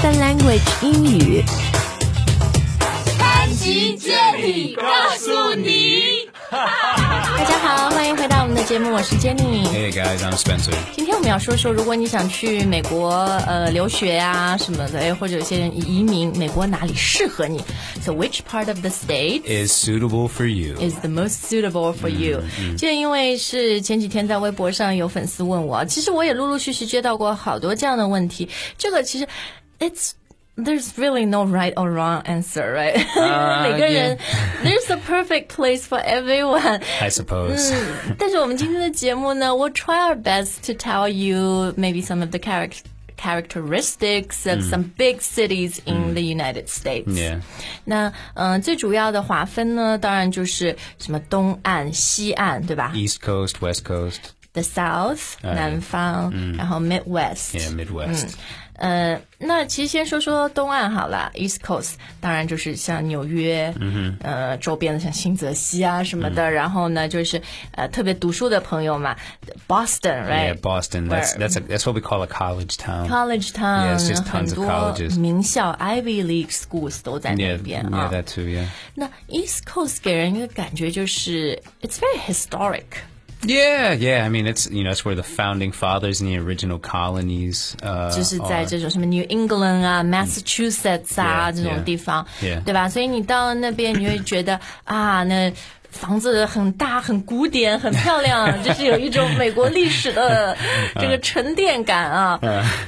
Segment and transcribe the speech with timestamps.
[0.00, 1.44] Spoken Language 英语。
[3.18, 4.82] 潘吉接力告
[5.18, 9.66] 诉你，大家好，欢迎回到我们的节目，我是 Jenny。
[9.66, 10.72] Hey guys, I'm Spencer.
[10.96, 13.10] 今天我们要说说，如果你想去美国
[13.46, 17.62] 呃留学啊、什么的，哎或者有些人移民，美国哪里适合你
[18.00, 20.76] ？So which part of the state Is suitable for you.
[20.80, 22.40] is the most suitable for you？、
[22.78, 28.48] 就因为是前几天在微博上有粉丝问我，其实我也陆陆续续接到过好多这样的问题。
[28.78, 29.28] 这个其实
[29.79, 30.13] ，it's
[30.57, 32.95] there's really no right or wrong answer, right？、
[33.63, 34.17] 每个人
[34.63, 36.81] there's a perfect place for everyone。
[37.01, 37.71] I suppose.
[37.73, 42.79] 嗯，但是我们今天的节目呢，we'll try our best to tell you maybe some of the character
[43.17, 47.07] characteristics of some big cities in the United States.
[47.07, 47.39] Yeah.
[47.85, 54.19] 那嗯、呃最主要的划分呢，当然就是什么东岸、西岸，对吧 East Coast, West Coast,
[54.53, 57.53] ？The South 南方，然后 Midwest。
[57.53, 58.35] yeah, Midwest.
[58.80, 69.14] 呃，那其实先说说东岸好了，East Coast 当然就是像纽约，嗯、呃，周边的像新泽西啊什么的，然后呢就是呃特别读书的朋友嘛
[69.68, 71.08] ，Boston，right？Yeah, Boston.
[71.10, 73.06] That's a, what we call a college town.
[73.06, 75.18] College Town，、Yeah, it's just 很 tons of 多 colleges.
[75.18, 78.08] 名校 Ivy League schools 都在那边 yeah, 啊。
[78.10, 78.44] that too.
[78.44, 78.66] Yeah.
[78.94, 82.86] 那 East Coast 给人一个感觉就是 it's very historic。
[83.47, 84.25] Yeah, yeah.
[84.25, 87.75] I mean, it's you know, it's where the founding fathers and the original colonies.
[87.83, 88.65] Uh, 就是在 are.
[88.65, 92.63] 这种什么 New England 啊、Massachusetts 啊 Yeah, 这种 yeah, 地方 yeah.
[92.63, 92.89] 对吧？
[92.89, 95.53] 所以你到那边，你会觉得啊，那
[95.91, 100.57] 房子很大、很古典、很漂亮，就是有一种美国历史的
[100.95, 102.39] 这个沉淀感啊。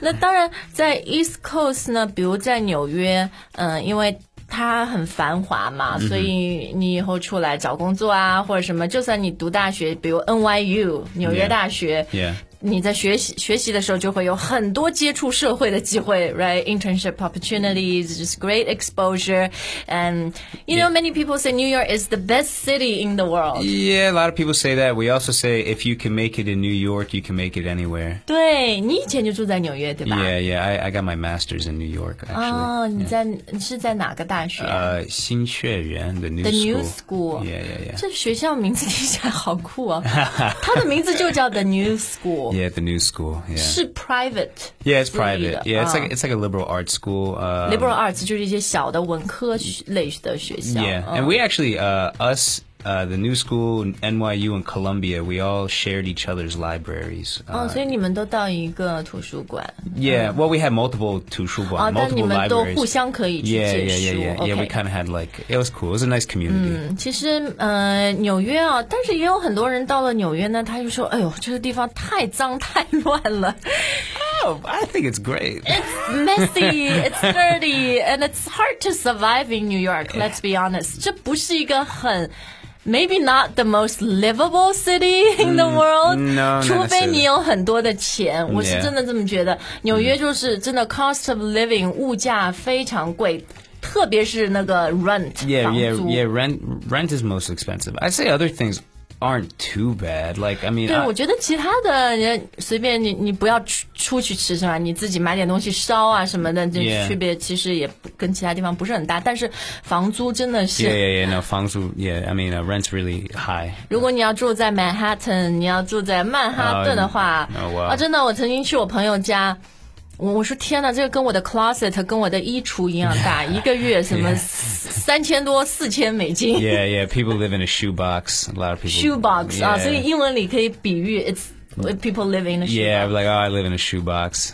[0.01, 4.17] 那当然，在 East Coast 呢，比如在纽约，嗯、因为
[4.54, 12.34] 它很繁华嘛，所以你以后出来找工作啊，或者什么，就算你读大学，比如 NYU 纽约.大学 Yeah.
[12.61, 16.63] 你在学习学习的时候，就会有很多接触社会的机会，right?
[16.65, 19.51] Internship opportunities, just great exposure,
[19.87, 20.33] and
[20.65, 23.63] you know, many people say New York is the best city in the world.
[23.63, 24.95] Yeah, a lot of people say that.
[24.95, 27.67] We also say if you can make it in New York, you can make it
[27.67, 28.21] anywhere.
[28.25, 30.17] 对你以前就住在纽约，对吧？
[30.17, 30.59] Yeah, yeah.
[30.59, 32.53] I, I got my master's in New York actually.
[32.53, 34.63] 哦，你在你是在哪个大学？
[34.63, 36.73] Uh, 新学院 the new The school.
[36.73, 37.43] New School.
[37.45, 38.01] Yeah, yeah, yeah.
[38.01, 43.41] 这学校名字听起来好酷哦，它的名字就叫 The New School， Yeah, the new school.
[43.49, 43.57] Yeah.
[43.57, 44.71] 是 private。
[44.83, 45.63] Yeah, it's 私立的 private.
[45.63, 47.35] Yeah, it's 啊 like it's like a liberal arts school.
[47.35, 50.81] Uh, liberal arts 就是一些小的文科类的学校。
[50.81, 52.61] Yeah, 嗯 and we actually uh, us.
[52.85, 57.39] Uh, the new school, NYU and Columbia, we all shared each other's libraries.
[57.47, 59.73] 哦， Uh, 所以你们都到一个图书馆。
[59.97, 62.75] yeah, well, we had multiple 图书馆,哦，但你 multiple 们都 libraries.
[62.75, 64.19] 互相可以去 Yeah, 借 yeah, 书。
[64.21, 64.47] yeah, yeah.
[64.47, 65.89] Yeah, we OK kind of had like it was cool.
[65.89, 66.77] It was a nice community.
[66.91, 73.53] 嗯，其实呃，纽约啊，但是也有很多人到了纽约呢，他就说：“哎呦，这个地方太脏太乱了
[74.45, 75.63] Oh, I think it's great.
[76.13, 80.13] ，messy, it's dirty, and it's hard to survive in New York.
[80.15, 82.29] Let's be honest，这不是一个很。
[82.85, 87.11] Maybe not the most livable city in the world，、 no, not 除非 necessarily.
[87.11, 88.53] 你有很多的钱。
[88.53, 88.81] 我是 Yeah.
[88.81, 93.43] 真的这么觉得，纽约就是真的 cost of living 物价非常贵，
[93.81, 96.05] 特别是那个 rent Yeah, 房 yeah, 租。
[96.07, 96.25] yeah.
[96.25, 96.59] Rent
[96.89, 97.93] rent is most expensive.
[97.99, 98.79] I'd say other things
[99.22, 100.34] aren't too bad.
[100.34, 104.78] Like I mean, 对，I- 我觉得其他的人随便你，你不要出出去吃是吧？
[104.78, 109.20] 你自己买点东西烧啊什么的，这区别其实也不跟其他地方不是很大。
[109.20, 109.50] 但是
[109.82, 111.30] 房租真的是 yeah, yeah, yeah.
[111.34, 113.70] No, 房租 Yeah, I mean, uh, rent's really high.
[113.88, 117.48] 如果你要住在 Manhattan，你要住在曼哈顿的话，
[117.88, 119.56] 啊，真的，我曾经去我朋友家。
[120.18, 127.06] 我我说天哪，这个跟我的 closet 跟我的衣橱一样大，一个月什么三千多四千美金 Yeah, yeah.
[127.06, 128.48] People live in a shoebox.
[128.50, 128.90] A lot of people.
[128.90, 131.46] shoebox 啊，所以英文里可以比喻 it's
[132.00, 132.68] people live in a shoebox。
[132.68, 134.50] Yeah, like oh, I live in a shoebox.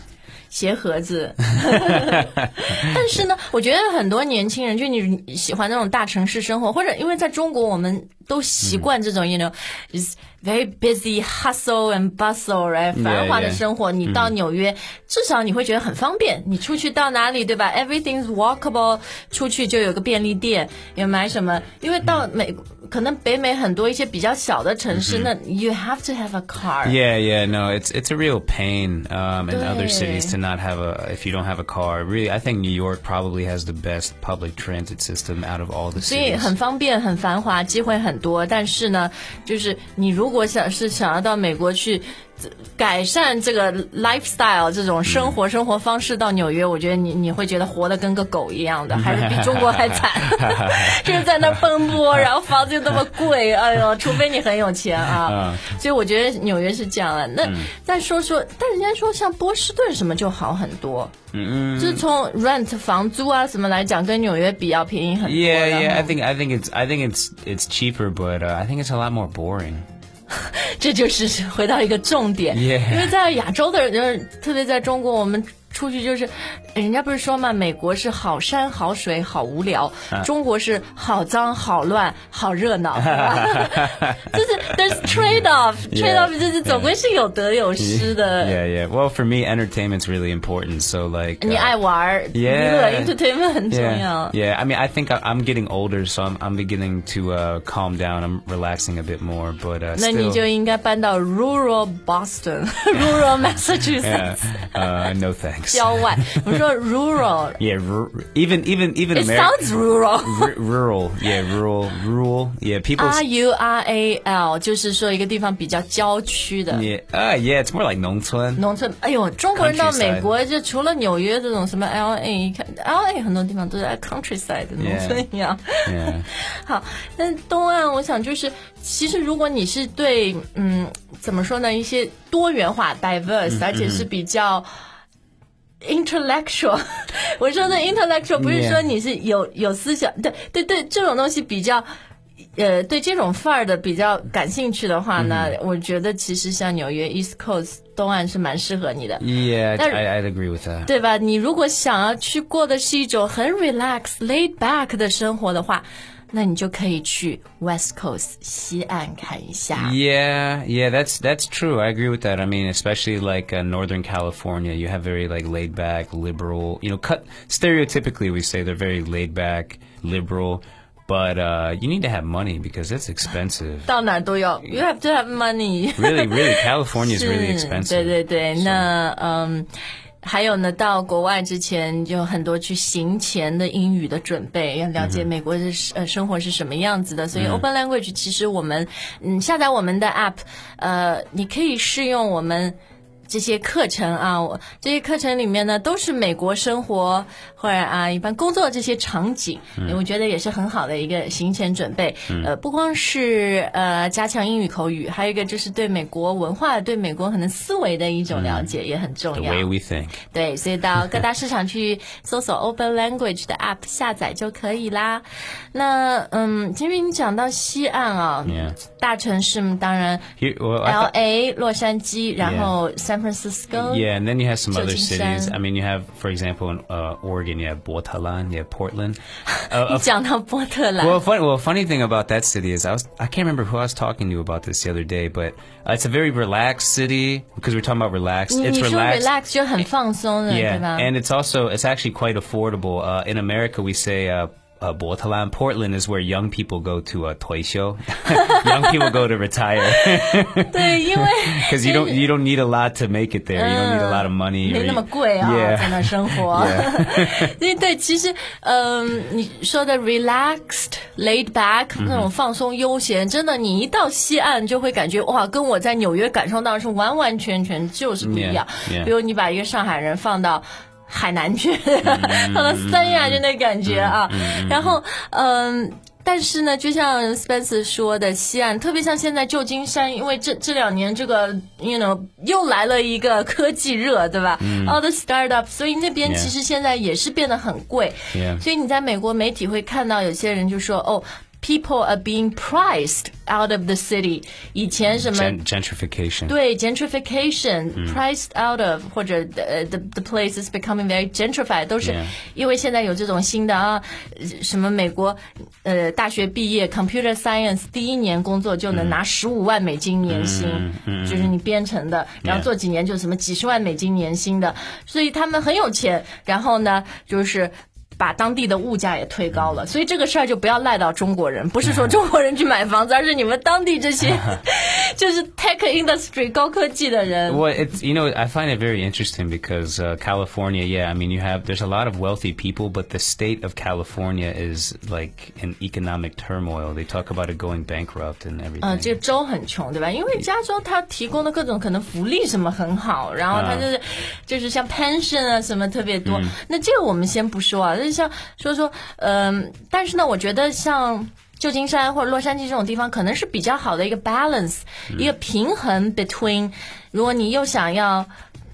[0.49, 1.35] 鞋盒子。
[1.37, 9.52] 但是呢，我觉得很多年轻人，就你喜欢那种大城市生活，或者因为在中国我们都习惯这种、y o u know
[9.92, 12.92] is very busy hustle and bustle，right？
[13.02, 13.56] 繁华的 yeah.
[13.56, 13.92] 生活。
[13.92, 14.74] 你到纽约，
[15.06, 16.42] 至少你会觉得很方便。
[16.46, 17.72] 你出去到哪里，对吧？
[17.74, 21.62] Everything's walkable，出去就有个便利店，有买什么？
[21.80, 22.54] 因为到美，
[22.90, 26.88] 可能北美很多一些比较小的城市，那 you have to have a car。
[26.88, 30.32] Yeah, yeah, no, it's it's a real pain um, in other cities Yeah.
[30.32, 32.04] to not have a if you don't have a car.
[32.04, 35.90] Really, I think New York probably has the best public transit system out of all
[35.90, 36.38] the 所以 cities.
[36.38, 38.45] 很方便、很繁华，机会很 多。
[38.45, 39.09] 但是呢，
[39.45, 41.99] 就是你如果想是想要到美国去
[42.77, 50.09] 改善这个 lifestyle 这种生活、生活方式到纽约，我觉得你你会觉得活得跟个狗一样的，还是比中国还惨，
[51.03, 55.53] 就是在那奔波，然后房子又那么贵， 哎呦，除非你很有钱啊。
[55.79, 57.27] 所以我觉得纽约是这样的。
[57.27, 57.49] 那
[57.83, 65.29] 再说说，但人家说像波士顿什么就好很多，嗯，就是从 rent 房租啊什么来讲，跟纽约比要便宜很多。
[65.29, 68.83] Yeah, yeah, I think I think it's I think it's it's cheaper, but uh, I think
[68.83, 69.75] it's a lot more boring.
[70.79, 72.57] 这就是 回到一个重点。
[72.57, 76.27] 因为在亚洲的人，特别在中国，我们出去就是，
[76.74, 79.92] 人家不是说嘛，美国是好山好水好无聊，
[80.24, 82.96] 中国是好脏好乱好热闹，
[84.32, 88.44] 就是 there's trade off，trade off 就是总归是有得有失的。
[88.46, 88.88] Yeah, yeah.
[88.88, 90.82] Well, for me, entertainment's really important.
[90.82, 94.30] So like, 你 uh, 爱玩儿，娱 Yeah 乐 entertainment 很重 yeah, 要。
[94.32, 94.54] yeah.
[94.56, 97.96] I mean, I think I, I'm getting older, so I'm I'm beginning to uh, calm
[97.96, 98.24] down.
[98.24, 100.32] I'm relaxing a bit more, but uh, 那你 still.
[100.32, 103.54] 就应该搬到 rural Boston，rural Yeah.
[103.54, 104.40] Massachusetts，
[104.74, 105.74] Uh, no thanks.
[105.76, 106.18] 郊外。
[106.44, 109.36] 我说 rural，it Yeah, ru- even even even America.
[109.36, 110.20] sounds rural。
[110.40, 112.80] R- rural, yeah, rural, rural, yeah.
[112.80, 117.62] People, R U R A L，就是说一个地方比较郊区的 yeah, uh, yeah.
[117.62, 118.54] It's more like 农村。
[118.60, 118.92] 农村。
[119.00, 125.58] 哎呦，中国人到 Countryside 美国，就除了纽约这种什么 L A，一看 L A 很多地方都在 countryside 农村一样。
[125.88, 126.14] Yeah.
[126.66, 126.82] 好，
[127.16, 128.50] 但东岸，我想就是，
[128.82, 130.86] 其实如果你是对，嗯，
[131.20, 134.64] 怎么说呢，一些多元化 diverse，、而且是比较。
[135.87, 136.79] intellectual
[137.39, 141.83] 我说的 intellectual 不是说你是有有思想对对对这种东西比较
[142.57, 149.19] 呃对这种范儿的比较感兴趣的话呢我觉得其实像纽约 east coast 东岸是蛮适合你的。
[149.19, 151.17] Yeah i i agree with that 对吧？
[151.17, 155.83] 你如果想要去过的是一种很 relax laidback 的生活的话
[156.30, 159.90] 那你就可以去 West Coast 西岸看一下。
[159.92, 161.78] Yeah, yeah, that's that's true.
[161.80, 162.40] I agree with that.
[162.40, 166.78] I mean, especially like uh, Northern California, you have very like laid back, liberal.
[166.82, 170.64] You know, cut stereotypically we say they're very laid back, liberal,
[171.06, 173.86] but uh, you need to have money because it's expensive.
[173.86, 175.92] 到哪儿都要，you have to have money。
[175.98, 177.88] really, really, California is really 是 expensive.
[177.90, 179.66] 对对对，那嗯。
[180.21, 187.27] 还有呢，到国外之前有很多去行前的英语的准备，要了解美国的呃生活是什么样子的。
[187.27, 188.87] 所以 Open Language 其实我们
[189.21, 190.35] 嗯下载我们的 App，
[190.77, 192.73] 呃，你可以试用我们。
[193.29, 199.59] 这些课程啊，我这些课程里面呢，都是美国生活或者啊一般工作这些场景，
[199.95, 202.15] 我觉得也是很好的一个行前准备。
[202.43, 209.51] 呃，不光是呃加强英语口语，还有一个就是对美国文化、对美国可能思维的一种了解也很重 The 要。
[209.53, 210.07] way we think.
[210.33, 215.21] 对，所以到各大市场去搜索 Open Language 的 App 下载就可以啦。
[215.71, 218.45] 那嗯，因为你讲到西岸啊.
[218.99, 223.93] 大城市当然 Here, well, I L thought- A 洛杉矶，然后 San Francisco.
[223.93, 225.51] Yeah, and then you have some other cities.
[225.51, 227.83] I mean, you have, for example, in uh, Oregon, you have
[228.51, 229.19] you have Portland.
[229.69, 229.85] Uh,
[231.05, 233.77] well, funny, well, funny thing about that city is I was I can't remember who
[233.77, 235.53] I was talking to about this the other day, but
[235.85, 238.57] uh, it's a very relaxed city because we're talking about relaxed.
[238.57, 239.19] Mm, it's relaxed.
[239.19, 239.53] relaxed
[240.57, 243.05] yeah, and it's also it's actually quite affordable.
[243.05, 244.47] Uh, in America, we say uh,
[244.80, 245.52] uh, uh, Portland.
[245.52, 247.96] Portland is where young people go to uh, toy show.
[248.66, 249.80] young people go to retire
[250.72, 251.28] 对，因为
[251.62, 253.66] because you don't you don't need a lot to make it there.
[253.66, 254.72] You don't need a lot of money.
[254.72, 255.88] 没 or 那么 you- 贵啊，在 Yeah.
[255.90, 256.66] 那生活。
[257.58, 268.66] 对对，其实，嗯，你说的 relaxed、laid back 那种放松悠闲，真的，你一到西岸就会感觉哇，跟我在纽约感受到的是完完全全就是不一样。
[268.90, 269.04] Yeah, yeah.
[269.04, 270.62] 比如你把一个上海人放到。
[271.11, 271.75] 海南去，
[272.53, 274.29] 放到三亚就那感觉啊，
[274.69, 275.91] 然后嗯，
[276.23, 281.47] 但是呢，就像 Spencer 说的，西岸特别像现在旧金山，因为这这两年这个
[281.79, 288.13] ，you know，又来了一个科技热，对吧、a l l the startup，所以那边其实现在也是变得很贵。
[288.61, 291.23] 所以你在美国媒体会看到有些人就说，哦。
[291.66, 294.42] People are being priced out of the city。
[294.74, 296.46] 以前什么 Gen- gentrification.
[296.46, 302.24] 对 gentrification、priced out of 或者呃 the the place is becoming very gentrified，都是 Yeah.
[302.54, 304.02] 因为现在有这种新的啊，
[304.38, 305.34] 呃什么美国
[305.84, 310.68] 呃大学毕业 computer science 第一年工作就能拿十五万美金年薪，
[311.26, 312.64] 就是你编程的，然后 Yeah.
[312.64, 314.74] 做几年就什么几十万美金年薪的，
[315.06, 316.26] 所以他们很有钱。
[316.44, 317.70] 然后呢，就是
[318.19, 319.85] 把当地的物价也推高了。
[319.85, 324.37] 所以这个事儿就不要赖到中国人，不是说中国人去买房子，而是你们当地这些
[325.15, 327.53] 就是 tech industry 高科技的人。
[327.53, 331.39] Well, it's you know I find it very interesting because uh, California, yeah, I mean you
[331.39, 335.75] have there's a lot of wealthy people, but the state of California is like an
[335.81, 336.93] economic turmoil.
[336.93, 338.81] They talk about it going bankrupt and everything.
[338.81, 340.11] 呃，这个州很穷，对吧？
[340.11, 344.01] 因为加州它提供的各种可能福利什么很好，然后它就是、
[344.45, 346.41] 就是像 pension 啊什么特别多。
[346.67, 351.29] 那这个我们先不说啊，就是像说说，嗯、但是呢，我觉得像。
[351.59, 354.77] 旧金山或者洛杉矶这种地方，可能是比较好的一个 balance，、
[355.17, 356.71] 一个平衡 between，
[357.11, 358.25] 如果你又想要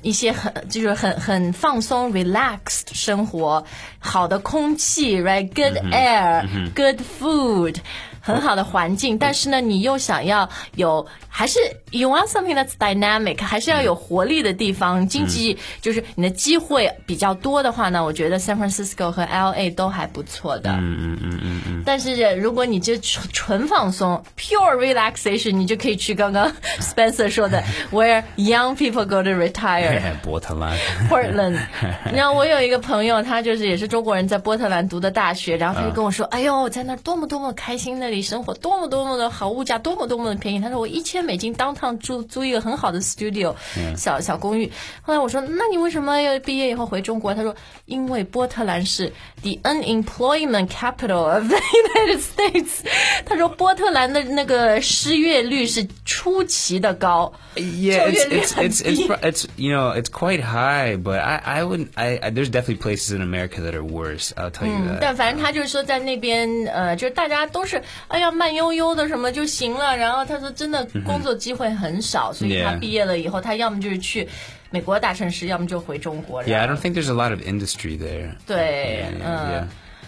[0.03, 3.65] 一些很就是很很放松 relaxed 生活，
[4.04, 7.76] 好的空气，right，good air，good food。
[8.22, 11.58] 很好的环境，但是呢，你又想要有，还是
[11.90, 20.70] you want something that's dynamic，还是要有活力的地方，经济就是你的机会比较多的话呢，我觉得 San Francisco 和 L A 都还不错的。
[20.70, 21.82] 嗯嗯嗯嗯嗯。
[21.86, 29.98] 但是如果你就纯纯放松 pure relaxation，你就可以去刚刚 Spencer 说的 where young people go to retire。
[30.22, 30.76] 波特兰
[31.08, 31.58] Portland，
[32.12, 43.55] 然后我有一个朋友，他就是也是 中国人，在波特兰读的大学，然后他就跟我说：“哎呦，在那儿多么多么开心，那里生活多么多么的好，物价多么多么的便宜。”他说：“我一千美金当趟租租一个很好的 studio，
[43.95, 44.69] 小小公寓。”
[45.01, 47.55] 后来我说：“那你为什么要毕业以后回中国？”他说
[47.87, 52.79] ：“因为波特兰是 the unemployment capital of the United States。”
[53.25, 57.31] 他说波特兰的那个失业率是出奇的高。
[57.55, 62.31] Yeah, it's it's it's, it's you know it's quite high, but I I wouldn't I, I
[62.31, 64.31] there's definitely places in America that are worse.
[64.35, 64.99] I'll tell you that.
[64.99, 69.95] 但反正他就是说在那边，呃，就是大家都是哎呀慢悠悠的什么就行了。
[69.95, 74.27] 然后他说真的工作机会很少，所以他毕业了以后，他要么就是去
[74.69, 76.43] 美国大城市，要么就回中国。
[76.43, 78.35] Yeah, I don't think there's a lot of industry there.
[78.45, 79.67] 对，嗯。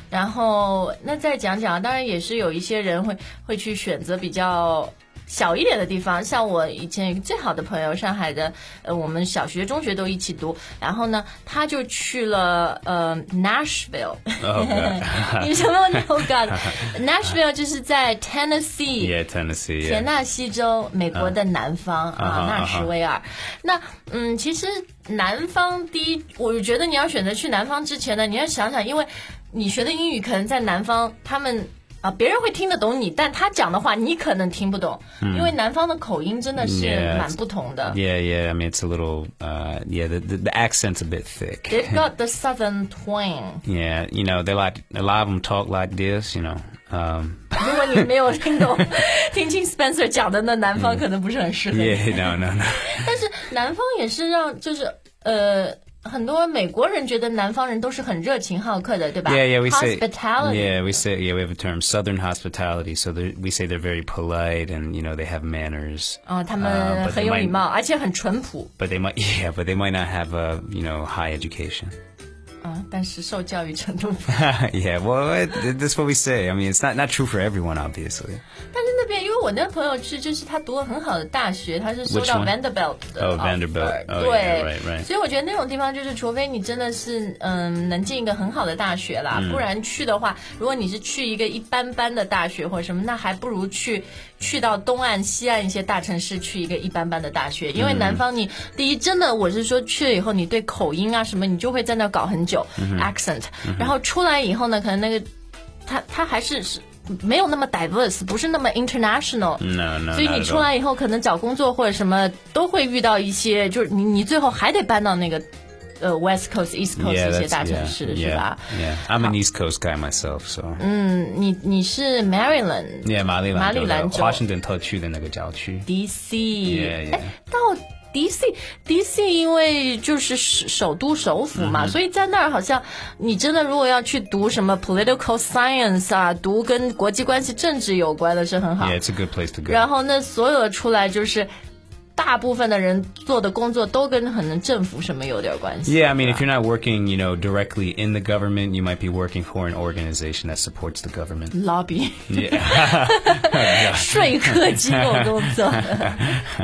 [0.09, 4.89] 然后那再讲讲，当然也是有一些人会会去选择比较
[5.27, 15.43] 小一点的地方，像我以前有一个最好的朋友，上海的，呃，我们小学、中学都一起读，然后呢，他就去了呃 Nashville，Oh god.
[15.43, 23.21] 你什么 Oh God，Nashville 就是在 Tennessee，Tennessee，田纳西州，美国的南方啊，啊纳什维尔。
[23.61, 23.81] 那
[24.11, 24.65] 嗯，其实
[25.09, 29.05] 南方第一，我觉得你要选择去南方之前呢，你要想想，因为
[29.51, 31.67] 你学的英语可能在南方，他们。
[32.07, 36.85] 啊，别人会听得懂你，但他讲的话你可能听不懂，因为南方的口音真的是
[37.17, 37.91] 蛮不同的。
[37.95, 38.49] Yeah, yeah.
[38.49, 39.27] I mean, it's a little.
[39.39, 41.63] Uh, yeah, the, the the accent's a bit thick.
[41.63, 43.61] They've got the southern twang。
[43.65, 46.33] Yeah, you know, they like a lot of them talk like this.
[46.33, 46.55] You know.
[46.89, 48.77] Um, 如果你没有听懂、
[49.33, 51.83] 听清 Spencer 讲的，那南方可能不是很适合你。
[51.83, 52.63] yeah, no, no, no.
[53.05, 54.89] 但是南方也是让，就是
[55.23, 55.73] 呃，
[56.06, 59.96] 很多美国人觉得南方人都是很热情好客的，对吧 Yeah, yeah, we say.
[59.96, 60.56] hospitality。
[60.56, 61.16] Yeah, we say.
[61.16, 62.96] Yeah, we have a term, Southern hospitality.
[62.96, 66.16] So they're- we say they're very polite and you know they have manners.
[66.24, 69.76] 啊、他 Uh, 们 but 很 they 有 might- 礼貌，而且很淳朴 But they might, yeah, but they
[69.76, 71.84] might not have a you know high education.
[72.64, 74.12] 啊、但是受教育程度。
[74.72, 75.50] yeah, well, it,
[75.80, 76.48] that's what we say.
[76.48, 78.38] I mean, it's not not true for everyone, obviously.
[79.47, 84.05] 我那个朋友去，就是他读了很好的大学，他是收到 Vanderbilt 的 Oh, offer Vanderbilt.
[84.09, 94.03] Oh, 对.所以我觉得那种地方就是，除非你真的是嗯能进一个很好的大学啦，嗯不然去的话，如果你是去一个一般般的大学或者什么，那还不如去
[94.37, 102.67] 去到东岸、西岸一些大城市去一个一般般的大学，因为嗯南方你第一真的我是说去了以后，你对口音啊什么，你就会在那搞很久、
[102.99, 103.43] accent，
[103.79, 105.25] 然后出来以后呢，可能那个
[105.85, 106.81] 他他还是是。
[107.21, 115.41] 没有那么 diverse，不是那么 international，No, no, 所以你出来以后，可能找工作或者什么都会遇到一些，就是你你最后还得搬到那个
[115.99, 120.63] 呃 West Coast、East Coast Yeah, 一些大城 yeah, 市，是 yeah, 吧？？Yeah，I'm an East Coast guy myself，so。
[120.79, 125.81] 嗯你你是 Maryland、yeah, 马里兰马里兰州华盛顿特区的那个郊区。
[125.87, 127.13] Yeah.
[127.13, 127.57] 哎，到
[128.17, 128.55] DC
[128.87, 132.81] DC 因为就是首首都首府嘛，嗯所以在那儿好像
[133.17, 138.87] 你真的如果要去读什么 political science 啊，读跟国际关系、政治有关的是很好。
[138.87, 139.71] Yeah, it's a good place to go.
[139.71, 141.47] 然后那所有的出来就是。
[142.17, 145.93] 大部分的人做的工作都跟可能政府什么有点关系。
[145.93, 149.07] Yeah, I mean, if you're not working, you know, directly in the government, you might be
[149.07, 151.51] working for an organization that supports the government.
[151.53, 152.59] lobby Yeah.
[153.95, 155.71] 说客机构工作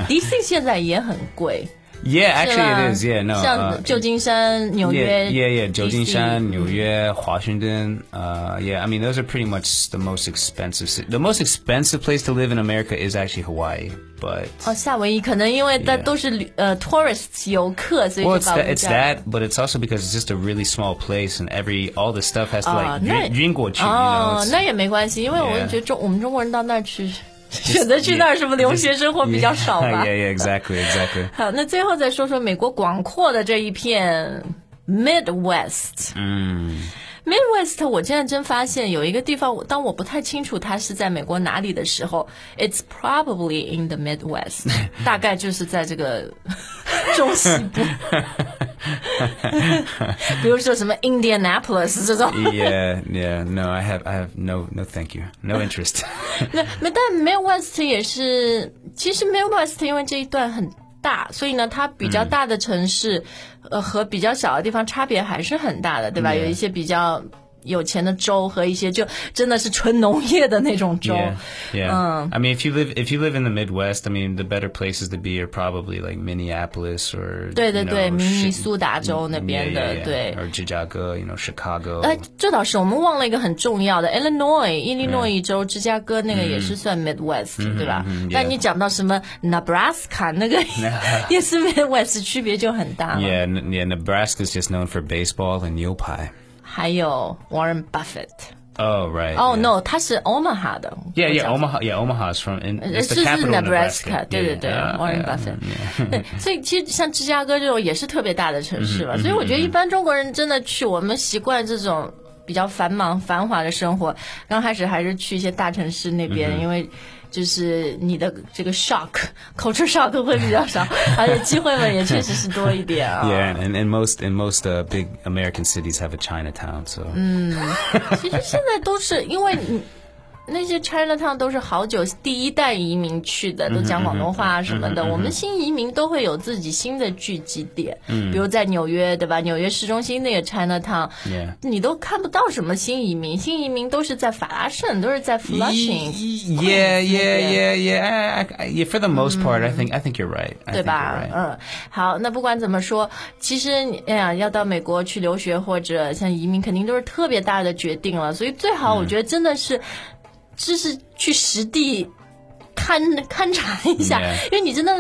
[0.09, 1.67] ，DC 现在也很贵。
[2.04, 3.04] Yeah, 是 actually 吧 it is.
[3.04, 3.42] Yeah, no.
[3.42, 5.72] 像 uh, 旧金山、纽 yeah, 约、 yeah, yeah.
[5.72, 8.00] 旧金 DC 山、纽约、华盛顿.
[8.12, 10.86] Uh, yeah, I mean those are pretty much the most expensive.
[10.88, 16.02] ci- The most expensive place to live in America is actually Hawaii, but 哦，夏威夷可能因为它 Yeah
[16.04, 19.78] 都是旅呃 tourists 游客，所以 well, 就 it's 把 that, 物 it's 价 that, but it's also
[19.80, 22.98] because it's just a really small place and every all the stuff has to 啊
[23.00, 23.92] like 那 drink, drink 过去, you know.
[23.92, 27.10] 哦 it's- 那也没关系，因为我 Yeah 觉得中我们中国人到那儿去，
[27.61, 31.27] 选择去那儿什么留学生活比较少吧 yeah, yeah, exactly, exactly.
[31.33, 34.43] 好，那最后再说说美国广阔的这一片
[34.87, 36.11] Midwest。
[36.15, 36.81] 嗯
[37.25, 44.67] Midwest，我现在真发现有一个地方，当我不太清楚它是在美国哪里的时候，It's probably in the Midwest，
[45.05, 46.29] 大概就是在这个
[47.15, 47.79] 中西部，
[50.41, 52.31] 比如说什么 Indianapolis 这种。
[52.51, 53.43] yeah, yeah.
[53.43, 56.03] No, I have, I have no, no, thank you, no interest.
[56.51, 60.71] 那那但 Midwest 也是，其实 Midwest 因为这一段很
[61.01, 63.23] 大，所以呢，它比较大的城市，
[63.69, 67.23] 呃，和比较小的地方差别还是很大的，对吧有一些比较
[67.64, 71.12] 有钱的州和一些就真的是纯农业的那种州。
[71.14, 71.34] Yeah,
[71.72, 71.90] yeah.
[71.90, 74.44] Um, I mean, if you live if you live in the Midwest, I mean, the
[74.44, 78.52] better places to be are probably like Minneapolis or 对对 you 对， know, 明尼 Chi-
[78.52, 80.04] 苏达州那 yeah, 边的 yeah, yeah.
[80.04, 80.36] 对。
[80.38, 82.00] or Chicago, you know, Chicago.
[82.00, 88.04] 哎，这倒是，我们忘了一个很重要的，Illinois，伊利诺伊州芝加哥那个也是算 Midwest，、对吧？
[88.08, 90.62] 嗯但你讲到什么 Nebraska 那个
[91.28, 93.20] 也是 Midwest， 区别就很大了。
[93.20, 93.84] yeah, n- yeah.
[93.84, 96.30] Nebraska's just known for baseball and yule pie.
[96.73, 98.29] 还有 Warren Buffett。
[98.77, 99.35] Oh right.
[99.35, 99.57] 哦、yeah.
[99.57, 100.91] no，他是 Omaha 的。
[101.13, 101.81] Yeah, yeah, Omaha.
[101.81, 102.57] Yeah, Omaha is from.
[102.61, 104.25] In, the 是 capital of Nebraska，Nebraska.
[104.25, 106.09] 对对对 yeah,，Warren Buffett。
[106.09, 112.11] 对，所以其实像芝加哥这种也是特别大的城市嘛，所以我觉得一般中国人真的去，我们习惯这种
[112.47, 114.15] 比较繁忙繁华的生活，
[114.49, 116.89] 刚开始还是去一些大城市那嗯边，因为。
[117.33, 119.09] 就是你的这个 shock
[119.57, 120.85] culture shock 会比较少，
[121.17, 123.27] 而且机会嘛也确实是多一点啊。
[123.27, 126.85] Yeah, and, and most and most uh, big American cities have a Chinatown.
[126.85, 127.57] So 嗯
[128.21, 129.81] 其实现在都是因为你
[130.45, 135.05] 那些 Chinatown 都是好久第一代移民去的，都讲广东话啊什么的。
[135.05, 139.39] 我们新移民都会有自己新的聚集点，比如在纽约，对吧？
[139.39, 146.11] 纽约市中心那个 Chinatown，Yeah 你都看不到什么新移民，新移民都是在法拉盛，都是在 Flushing。
[146.61, 148.45] yeah, yeah, yeah, yeah.
[148.45, 148.85] Yeah.
[148.85, 150.53] For the most part, I think I think you're right.
[150.71, 151.57] 对吧.嗯，
[151.89, 153.09] 好，那不管怎么说，
[153.39, 158.33] 其实你哎呀，要到美国去留学或者像移民，肯定都是特别大的决定了。
[158.33, 159.79] 所以最好，我觉得真的是，
[160.55, 162.07] 就是去实地。
[162.75, 164.19] 勘勘察一下
[164.51, 164.91] 因为你真的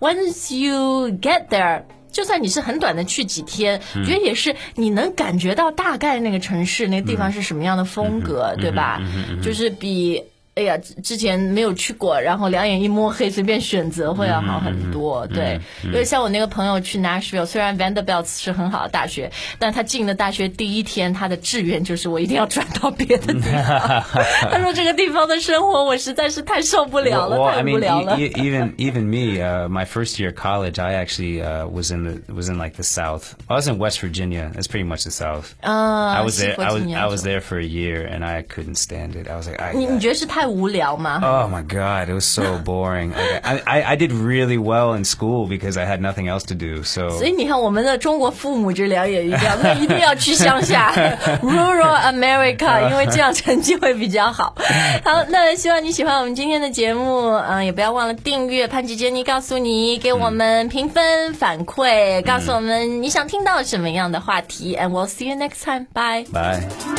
[0.00, 9.00] once you get there，就算你是很短的去几天，嗯觉得也是你能感觉到大概那个城市那个地方是什么样的风格，对吧？
[9.42, 10.22] 就是比。
[10.54, 15.26] 哎呀，之之前没有去过，然后两眼一摸黑，随便选择会要好很多。
[15.26, 24.04] 对，因为像我那个朋友去 Nashville，虽然 Vanderbilt 是很好的大学，但他进了大学第一天，他的志愿就是我一定要转到别的地方。
[24.50, 28.20] 他说这个地方的生活我实在是太受不了了，well, 太 I 无 mean, 聊了。
[28.20, 32.04] e- e- even even me, uh, my first year of college, I actually uh, was in
[32.04, 33.36] the was in like the South.
[33.46, 34.50] I was in West Virginia.
[34.52, 35.54] That's pretty much the South.
[35.62, 36.60] 啊 I was there.
[36.60, 39.30] I was I was there for a year, and I couldn't stand it.
[39.30, 41.19] I was like, I, 你你觉得是 太无聊吗？
[41.23, 43.09] Oh my god, it was so boring.
[43.09, 46.55] Like, I, I I did really well in school because I had nothing else to
[46.55, 46.83] do.
[46.83, 50.93] So 所以你看，我们的中国父母之良也一样，那一定要去乡下
[51.41, 54.55] rural America，因为这样成绩会比较好。
[55.03, 64.75] 好，那希望你喜欢我们今天的节目，嗯、也不要忘了订阅潘吉杰尼告诉你，给我们评分反馈，告诉我们你想听到什么样的话题。
[64.75, 65.87] And we'll see you next time.
[65.93, 66.25] Bye.
[66.31, 66.90] bye.